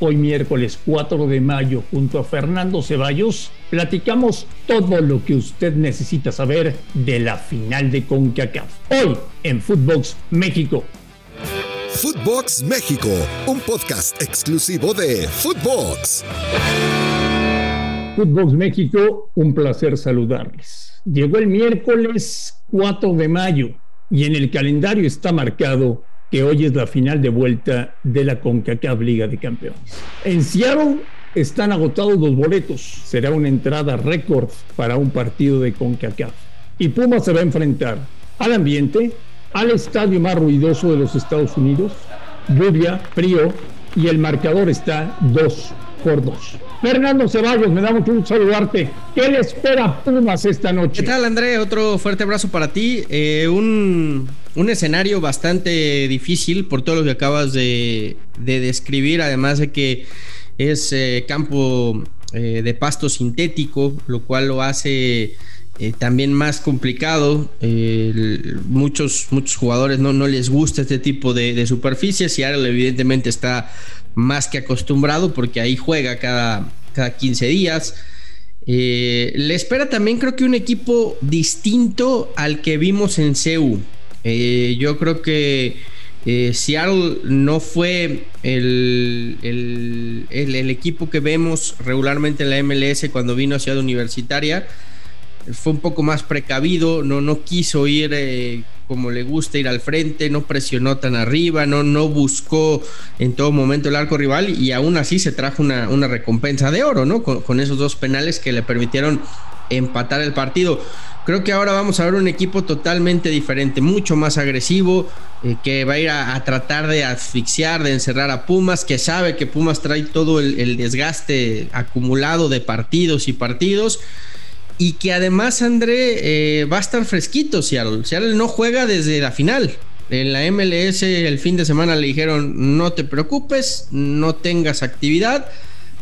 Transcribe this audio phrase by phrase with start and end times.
[0.00, 6.32] hoy miércoles 4 de mayo, junto a Fernando Ceballos, platicamos todo lo que usted necesita
[6.32, 8.68] saber de la final de CONCACAF.
[8.90, 10.84] Hoy en Footbox México.
[11.90, 13.08] Footbox México,
[13.46, 16.24] un podcast exclusivo de Footbox.
[18.16, 21.00] Footbox México, un placer saludarles.
[21.04, 23.68] Llegó el miércoles 4 de mayo
[24.10, 28.40] y en el calendario está marcado que hoy es la final de vuelta de la
[28.40, 29.80] CONCACAF Liga de Campeones.
[30.24, 30.98] En Seattle
[31.34, 32.80] están agotados los boletos.
[32.80, 36.32] Será una entrada récord para un partido de CONCACAF.
[36.78, 37.98] Y Puma se va a enfrentar
[38.38, 39.12] al ambiente,
[39.52, 41.92] al estadio más ruidoso de los Estados Unidos,
[42.48, 43.52] lluvia, frío,
[43.96, 45.72] y el marcador está 2
[46.04, 46.58] por 2.
[46.80, 48.88] Fernando Ceballos, me da mucho gusto saludarte.
[49.14, 51.02] ¿Qué le espera Pumas esta noche?
[51.02, 51.58] ¿Qué tal, André?
[51.58, 53.02] Otro fuerte abrazo para ti.
[53.10, 59.58] Eh, un, un, escenario bastante difícil por todo lo que acabas de, de describir, además
[59.58, 60.06] de que
[60.68, 62.04] es eh, campo
[62.34, 65.36] eh, de pasto sintético, lo cual lo hace
[65.78, 67.50] eh, también más complicado.
[68.66, 73.72] Muchos, muchos jugadores no, les gusta este tipo de, superficies y ahora evidentemente está
[74.14, 77.94] más que acostumbrado porque ahí juega cada, cada 15 días.
[78.66, 83.80] Le espera también creo que un equipo distinto al que vimos en CEU.
[84.24, 85.76] Eh, yo creo que
[86.26, 93.34] eh, Seattle no fue el, el, el, equipo que vemos regularmente en la MLS cuando
[93.34, 94.66] vino a Ciudad Universitaria.
[95.52, 99.78] Fue un poco más precavido, no, no quiso ir eh, como le gusta ir al
[99.80, 102.82] frente, no presionó tan arriba, no, no buscó
[103.20, 106.82] en todo momento el arco rival y aún así se trajo una, una recompensa de
[106.82, 107.22] oro, ¿no?
[107.22, 109.20] Con, esos dos penales que le permitieron
[109.70, 110.80] empatar el partido.
[111.24, 115.08] Creo que ahora vamos a ver un equipo totalmente diferente, mucho más agresivo,
[115.42, 119.36] eh, que va a ir a, tratar de asfixiar, de encerrar a Pumas, que sabe
[119.36, 124.00] que Pumas trae todo el, el desgaste acumulado de partidos y partidos
[124.80, 128.02] y que además André eh, va a estar fresquito Seattle.
[128.06, 129.76] Seattle no juega desde la final.
[130.08, 135.46] En la MLS el fin de semana le dijeron no te preocupes, no tengas actividad,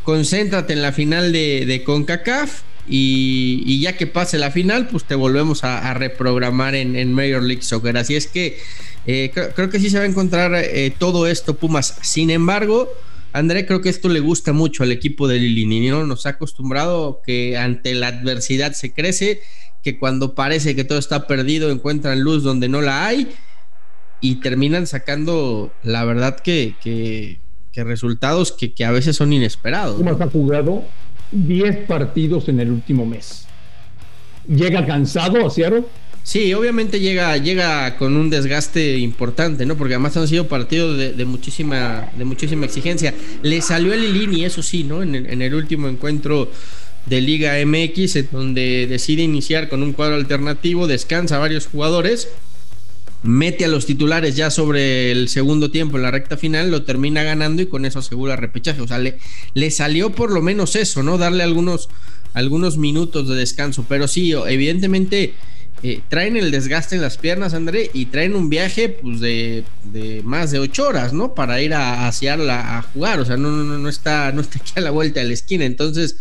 [0.04, 5.04] concéntrate en la final de, de CONCACAF y, y, ya que pase la final pues
[5.04, 7.97] te volvemos a, a reprogramar en, en, Major League Soccer.
[7.97, 8.59] Así es que
[9.06, 11.99] eh, creo, creo, que sí se va a encontrar eh, todo esto Pumas.
[12.03, 12.88] Sin embargo...
[13.31, 16.06] André, creo que esto le gusta mucho al equipo de Lilini, ¿no?
[16.06, 19.43] Nos ha acostumbrado que ante la adversidad se crece,
[19.82, 23.28] que cuando parece que todo está perdido encuentran luz donde no la hay
[24.20, 27.38] y terminan sacando, la verdad, que, que,
[27.72, 30.00] que resultados que, que, a veces son inesperados.
[30.00, 30.10] ¿no?
[30.10, 30.84] ha jugado
[31.33, 33.47] 10 partidos en el último mes.
[34.49, 35.50] ¿Llega cansado a?
[36.28, 39.78] Sí, obviamente llega, llega con un desgaste importante, ¿no?
[39.78, 43.15] Porque además han sido partidos de, de muchísima, de muchísima exigencia.
[43.43, 45.03] Le salió el Lilini, eso sí, ¿no?
[45.03, 46.50] En el, último encuentro
[47.06, 52.28] de Liga MX, en donde decide iniciar con un cuadro alternativo, descansa varios jugadores,
[53.23, 57.23] mete a los titulares ya sobre el segundo tiempo en la recta final, lo termina
[57.23, 58.81] ganando y con eso asegura repechaje.
[58.81, 59.19] O sea, le,
[59.55, 61.19] le salió por lo menos eso, ¿no?
[61.19, 61.89] Darle algunos,
[62.34, 63.84] algunos minutos de descanso.
[63.89, 65.34] Pero sí, evidentemente
[65.83, 70.23] eh, traen el desgaste en las piernas, André, y traen un viaje pues de, de
[70.25, 71.35] más de ocho horas, ¿no?
[71.35, 74.59] Para ir a, a Seattle a, jugar, o sea, no, no, no, está, no está
[74.59, 76.17] aquí a la vuelta de la esquina, entonces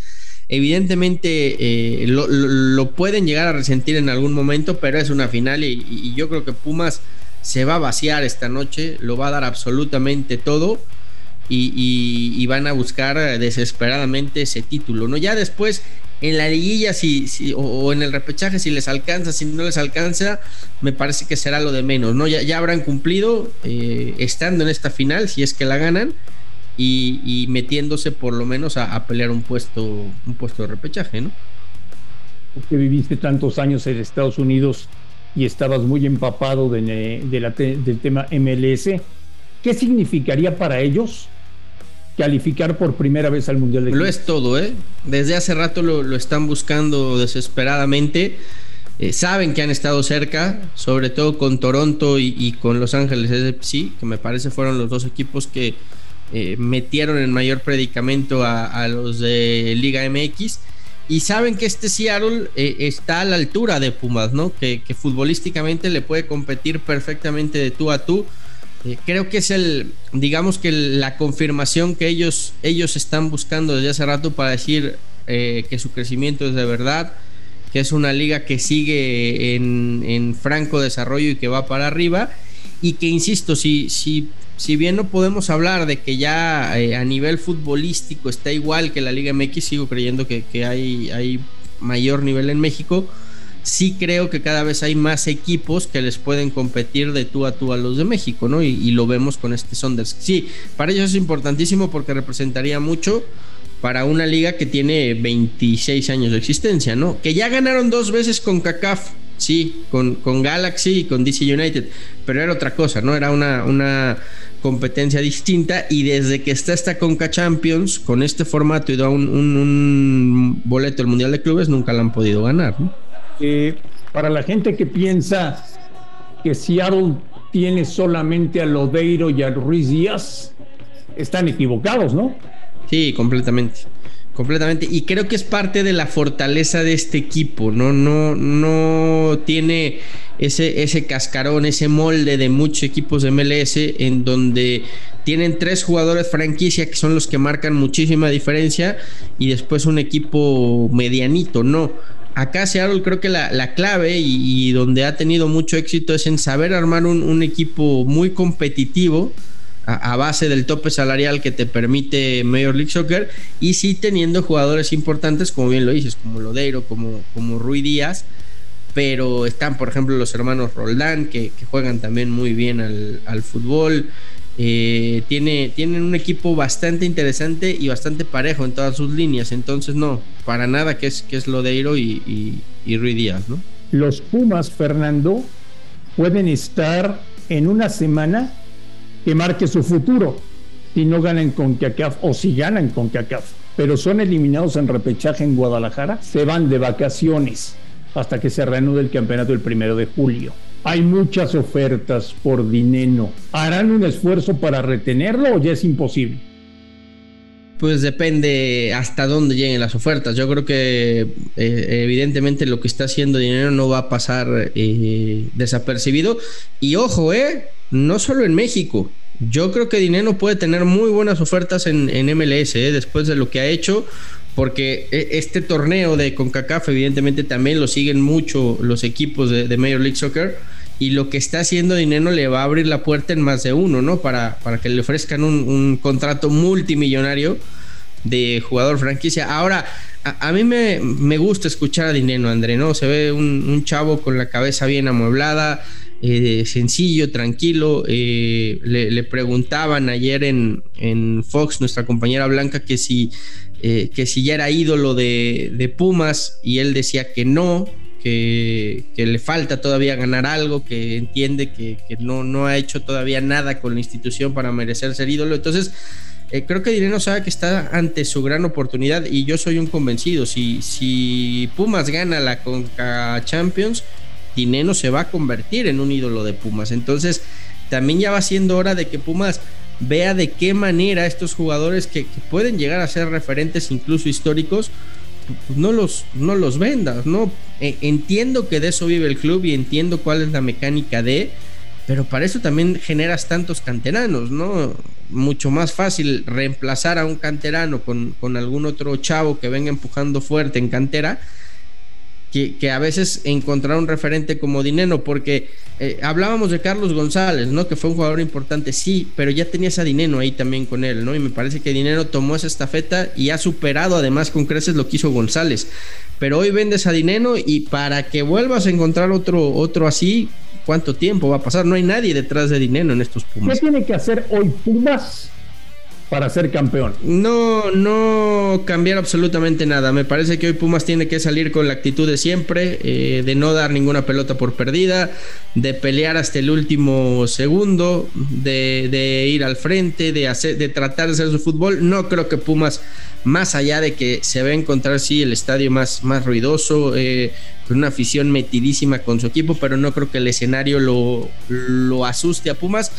[0.49, 6.13] evidentemente eh, lo, pueden llegar a resentir en algún momento, pero es una final y,
[6.15, 7.01] yo creo que Pumas
[7.41, 10.79] se va a vaciar esta noche, lo va a dar absolutamente todo.
[11.49, 15.15] Y, van a buscar desesperadamente ese título, ¿no?
[15.15, 15.81] Ya después
[16.21, 20.39] en la liguilla si, o, en el repechaje si les alcanza, si no les alcanza,
[20.81, 22.27] me parece que será lo de menos, ¿no?
[22.27, 26.13] Ya, ya habrán cumplido eh, estando en esta final, si es que la ganan,
[26.77, 31.21] y, y metiéndose por lo menos a, a, pelear un puesto, un puesto de repechaje,
[31.21, 31.31] ¿no?
[32.69, 34.87] Que viviste tantos años en Estados Unidos
[35.35, 38.89] y estabas muy empapado de, de la, del tema MLS,
[39.61, 41.27] ¿qué significaría para ellos
[42.17, 44.73] calificar por primera vez al Mundial de Lo es todo, ¿eh?
[45.05, 48.37] Desde hace rato lo, lo están buscando desesperadamente.
[48.97, 53.29] Eh, saben que han estado cerca, sobre todo con Toronto y, y, con Los Ángeles
[53.29, 55.75] FC, que me parece fueron los dos equipos que
[56.33, 60.59] eh, metieron en mayor predicamento a, los de Liga MX.
[61.09, 64.53] Y saben que este Seattle eh, está a la altura de Pumas, ¿no?
[64.53, 68.25] Que, que futbolísticamente le puede competir perfectamente de tú a tú
[68.83, 73.89] eh, creo que es el, digamos que la confirmación que ellos, ellos están buscando desde
[73.89, 77.11] hace rato para decir que su crecimiento es de verdad,
[77.73, 82.31] que es una liga que sigue en, en, franco desarrollo y que va para arriba,
[82.81, 87.05] y que, insisto, si, si si bien no podemos hablar de que ya eh, a
[87.05, 91.39] nivel futbolístico está igual que la Liga MX, sigo creyendo que, hay, hay
[91.79, 93.07] mayor nivel en México.
[93.61, 97.51] Sí creo que cada vez hay más equipos que les pueden competir de tú a
[97.51, 98.63] tú a los de México, ¿no?
[98.63, 100.15] Y, lo vemos con este Sonders.
[100.19, 103.23] Sí, para ellos es importantísimo porque representaría mucho
[103.81, 107.21] para una liga que tiene 26 años de existencia, ¿no?
[107.21, 111.89] Que ya ganaron dos veces con CACAF, sí, con, con Galaxy y con DC United,
[112.25, 113.15] pero era otra cosa, ¿no?
[113.15, 114.17] Era una, una
[114.67, 119.29] competencia distinta y desde que está esta Conca Champions, con este formato y da un,
[119.29, 122.93] un, boleto al Mundial de Clubes, nunca la han podido ganar, ¿no?
[123.39, 123.75] Eh,
[124.11, 125.65] para la gente que piensa
[126.43, 127.13] que Seattle
[127.53, 130.53] tiene solamente a Lodeiro y a Ruiz Díaz,
[131.15, 132.35] están equivocados, ¿no?
[132.89, 133.79] Sí, completamente.
[134.37, 134.87] Completamente.
[134.87, 137.71] Y creo que es parte de la fortaleza de este equipo.
[137.71, 139.97] No, no, no tiene
[140.37, 144.83] ese, ese cascarón, ese molde de muchos equipos de MLS en donde
[145.23, 148.97] tienen tres jugadores franquicia que son los que marcan muchísima diferencia
[149.39, 151.63] y después un equipo medianito.
[151.63, 151.91] No.
[152.35, 156.75] Acá Seattle creo que la, clave y, donde ha tenido mucho éxito es en saber
[156.75, 159.33] armar un equipo muy competitivo
[159.87, 163.29] a, base del tope salarial que te permite Major League Soccer
[163.61, 168.25] y sí teniendo jugadores importantes, como bien lo dices, como Lodeiro, como, como Rui Díaz,
[168.93, 174.09] pero están, por ejemplo, los hermanos Roldán, que, juegan también muy bien al, fútbol.
[174.57, 179.51] Eh, tiene, tienen un equipo bastante interesante y bastante parejo en todas sus líneas.
[179.51, 183.61] Entonces, no, para nada que es, que es Lodeiro y, y, Rui Díaz, ¿no?
[183.91, 185.45] Los Pumas, Fernando,
[186.17, 188.51] pueden estar en una semana
[189.27, 190.37] que marque su futuro
[190.93, 193.43] si no ganan con CACAF o si ganan con CACAF.
[193.75, 197.75] Pero son eliminados en repechaje en Guadalajara, se van de vacaciones
[198.15, 200.53] hasta que se reanude el campeonato el primero de julio.
[200.85, 203.29] Hay muchas ofertas por dinero.
[203.51, 206.39] ¿Harán un esfuerzo para retenerlo o ya es imposible?
[207.79, 210.37] Pues depende hasta dónde lleguen las ofertas.
[210.37, 211.27] Yo creo que
[211.57, 216.37] eh, evidentemente lo que está haciendo dinero no va a pasar eh, desapercibido.
[216.79, 219.11] Y ojo, eh, no solo en México.
[219.39, 222.91] Yo creo que Dinero puede tener muy buenas ofertas en, MLS ¿eh?
[222.91, 224.05] después de lo que ha hecho,
[224.55, 230.01] porque e, este torneo de CONCACAF evidentemente también lo siguen mucho los equipos de, Major
[230.01, 230.57] League Soccer
[230.99, 233.73] y lo que está haciendo Dinero le va a abrir la puerta en más de
[233.73, 234.21] uno, ¿no?
[234.21, 237.59] Para, para que le ofrezcan un, contrato multimillonario
[238.23, 239.55] de jugador franquicia.
[239.55, 239.85] Ahora,
[240.23, 242.95] a, mí me, gusta escuchar a Dinero, André, ¿no?
[242.95, 245.85] Se ve un chavo con la cabeza bien amueblada
[246.21, 248.03] eh, sencillo, tranquilo.
[248.07, 253.31] Eh, le, preguntaban ayer en, en, Fox, nuestra compañera Blanca, que si,
[253.83, 257.87] eh, que si ya era ídolo de, Pumas y él decía que no,
[258.23, 263.79] que, le falta todavía ganar algo, que entiende que, no, no ha hecho todavía nada
[263.79, 265.53] con la institución para merecer ser ídolo.
[265.53, 265.93] Entonces,
[266.49, 270.47] creo que Dinero sabe que está ante su gran oportunidad y yo soy un convencido.
[270.47, 274.03] Si, si Pumas gana la Conca Champions,
[274.57, 276.91] Dineno se va a convertir en un ídolo de Pumas.
[276.91, 277.43] Entonces,
[277.89, 279.61] también ya va siendo hora de que Pumas
[279.99, 284.91] vea de qué manera estos jugadores que, pueden llegar a ser referentes incluso históricos,
[285.67, 287.51] pues no los, no los vendas, ¿no?
[287.79, 291.51] E, entiendo que de eso vive el club y entiendo cuál es la mecánica de,
[292.05, 294.95] pero para eso también generas tantos canteranos, ¿no?
[295.29, 300.41] Mucho más fácil reemplazar a un canterano con, con algún otro chavo que venga empujando
[300.41, 301.39] fuerte en cantera
[302.51, 307.87] que, a veces encontrar un referente como Dineno, porque eh, hablábamos de Carlos González, ¿no?
[307.87, 311.25] Que fue un jugador importante, sí, pero ya tenías a Dineno ahí también con él,
[311.25, 311.35] ¿no?
[311.35, 315.07] Y me parece que Dineno tomó esa estafeta y ha superado además con creces lo
[315.07, 315.87] que hizo González.
[316.39, 320.49] Pero hoy vendes a Dineno y para que vuelvas a encontrar otro, otro así,
[320.85, 321.85] ¿cuánto tiempo va a pasar?
[321.85, 323.79] No hay nadie detrás de Dineno en estos Pumas.
[323.79, 325.51] ¿Qué tiene que hacer hoy Pumas
[326.29, 327.13] para ser campeón.
[327.23, 330.11] No, no cambiar absolutamente nada.
[330.11, 333.55] Me parece que hoy Pumas tiene que salir con la actitud de siempre, eh, de
[333.55, 335.31] no dar ninguna pelota por perdida,
[335.75, 341.33] de pelear hasta el último segundo, de, ir al frente, de, hacer, de tratar de
[341.33, 342.09] hacer su fútbol.
[342.09, 343.01] No creo que Pumas,
[343.45, 347.53] más allá de que se va a encontrar, sí, el estadio más, más ruidoso, eh,
[347.87, 352.25] con una afición metidísima con su equipo, pero no creo que el escenario lo, lo
[352.25, 353.13] asuste a Pumas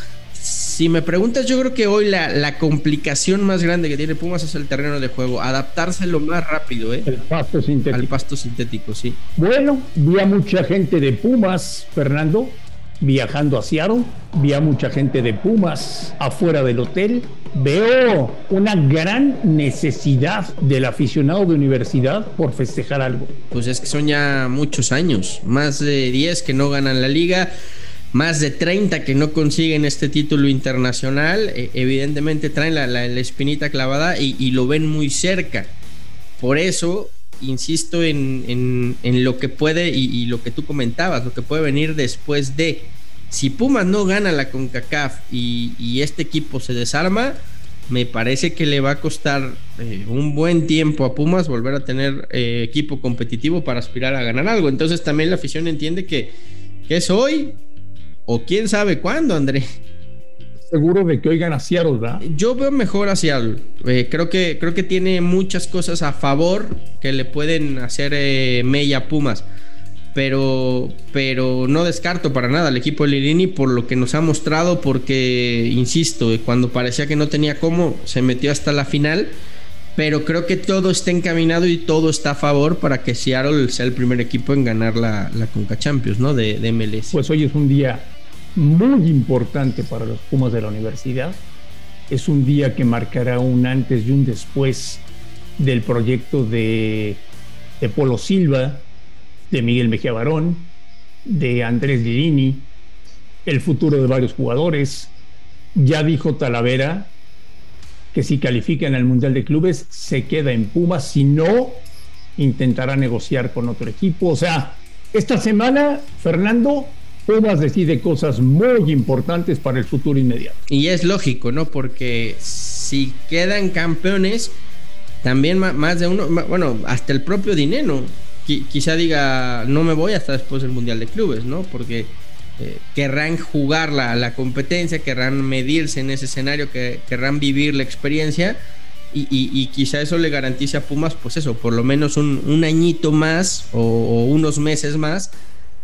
[0.78, 4.54] si me preguntas, yo creo que hoy la, complicación más grande que tiene Pumas es
[4.54, 7.02] el terreno de juego, adaptarse lo más rápido, ¿eh?
[7.04, 7.96] El pasto sintético.
[7.96, 9.12] Al pasto sintético, sí.
[9.36, 12.48] Bueno, vi a mucha gente de Pumas, Fernando,
[13.00, 14.04] viajando a Seattle,
[14.34, 17.22] vi a mucha gente de Pumas afuera del hotel.
[17.56, 23.26] Veo una gran necesidad del aficionado de universidad por festejar algo.
[23.50, 27.50] Pues es que son ya muchos años, más de 10 que no ganan la liga
[28.12, 34.18] más de 30 que no consiguen este título internacional, e, evidentemente traen la, espinita clavada
[34.18, 35.66] y, lo ven muy cerca.
[36.40, 37.10] Por eso,
[37.40, 42.56] insisto en, lo que puede y, lo que tú comentabas, lo que puede venir después
[42.56, 42.82] de.
[43.30, 47.34] Si Pumas no gana la CONCACAF y, este equipo se desarma,
[47.90, 51.84] me parece que le va a costar eh, un buen tiempo a Pumas volver a
[51.84, 54.68] tener eh, equipo competitivo para aspirar a ganar algo.
[54.68, 56.32] Entonces también la afición entiende que,
[56.86, 57.54] que es hoy
[58.30, 59.64] o quién sabe cuándo, André.
[60.70, 62.20] Seguro de que oigan a Seattle, ¿verdad?
[62.36, 63.56] Yo veo mejor a Seattle.
[63.86, 66.66] Eh, creo, que, creo que tiene muchas cosas a favor
[67.00, 69.44] que le pueden hacer eh, Mella Pumas.
[70.14, 74.20] Pero, pero no descarto para nada al equipo de Lirini por lo que nos ha
[74.20, 79.28] mostrado, porque, insisto, cuando parecía que no tenía cómo, se metió hasta la final
[79.96, 83.84] pero creo que todo está encaminado y todo está a favor para que Seattle sea
[83.84, 86.34] el primer equipo en ganar la, la Conca Champions, ¿no?
[86.34, 87.08] De, de, MLS.
[87.10, 87.98] Pues hoy es un día
[88.58, 91.34] muy importante para los Pumas de la universidad.
[92.10, 94.98] Es un día que marcará un antes y un después
[95.58, 97.16] del proyecto de,
[97.80, 98.78] de Polo Silva,
[99.50, 100.56] de Miguel Mejía Barón,
[101.24, 102.56] de Andrés Lirini,
[103.46, 105.08] el futuro de varios jugadores.
[105.74, 107.06] Ya dijo Talavera
[108.12, 111.70] que si califican al Mundial de Clubes se queda en Pumas, si no,
[112.36, 114.28] intentará negociar con otro equipo.
[114.28, 114.74] O sea,
[115.12, 116.86] esta semana, Fernando,
[117.28, 120.56] Pumas decide cosas muy importantes para el futuro inmediato.
[120.70, 121.66] Y es lógico, ¿no?
[121.66, 124.50] Porque si quedan campeones,
[125.22, 128.02] también más de uno, bueno, hasta el propio Dinero,
[128.46, 131.64] quizá diga, no me voy hasta después del Mundial de Clubes, ¿no?
[131.64, 132.06] Porque
[132.60, 137.82] eh, querrán jugar la, la, competencia, querrán medirse en ese escenario, que, querrán vivir la
[137.82, 138.56] experiencia.
[139.12, 143.66] Y, quizá eso le garantice a Pumas, pues eso, por lo menos un, añito más
[143.72, 145.30] o, unos meses más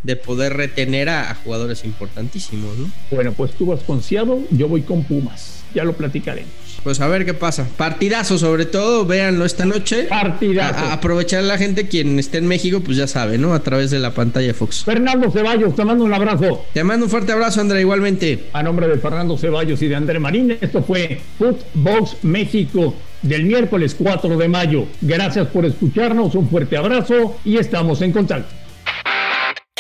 [0.05, 2.79] de poder retener a, jugadores importantísimos.
[2.79, 2.91] ¿no?
[3.11, 6.53] Bueno, pues tú vas con Seattle, yo voy con Pumas, ya lo platicaremos.
[6.85, 7.67] Pues a ver qué pasa.
[7.79, 10.05] Partidazo sobre todo, véanlo esta noche.
[10.05, 10.85] Partidazo.
[10.93, 13.55] aprovechar a la gente quien esté en México, pues ya sabe, ¿no?
[13.55, 14.85] A través de la pantalla Fox.
[14.85, 16.67] Fernando Ceballos, te mando un abrazo.
[16.75, 18.51] Te mando un fuerte abrazo, André, igualmente.
[18.53, 23.97] A nombre de Fernando Ceballos y de André Marín, esto fue Footbox México del miércoles
[23.99, 24.87] 4 de mayo.
[25.01, 28.64] Gracias por escucharnos, un fuerte abrazo y estamos en contacto.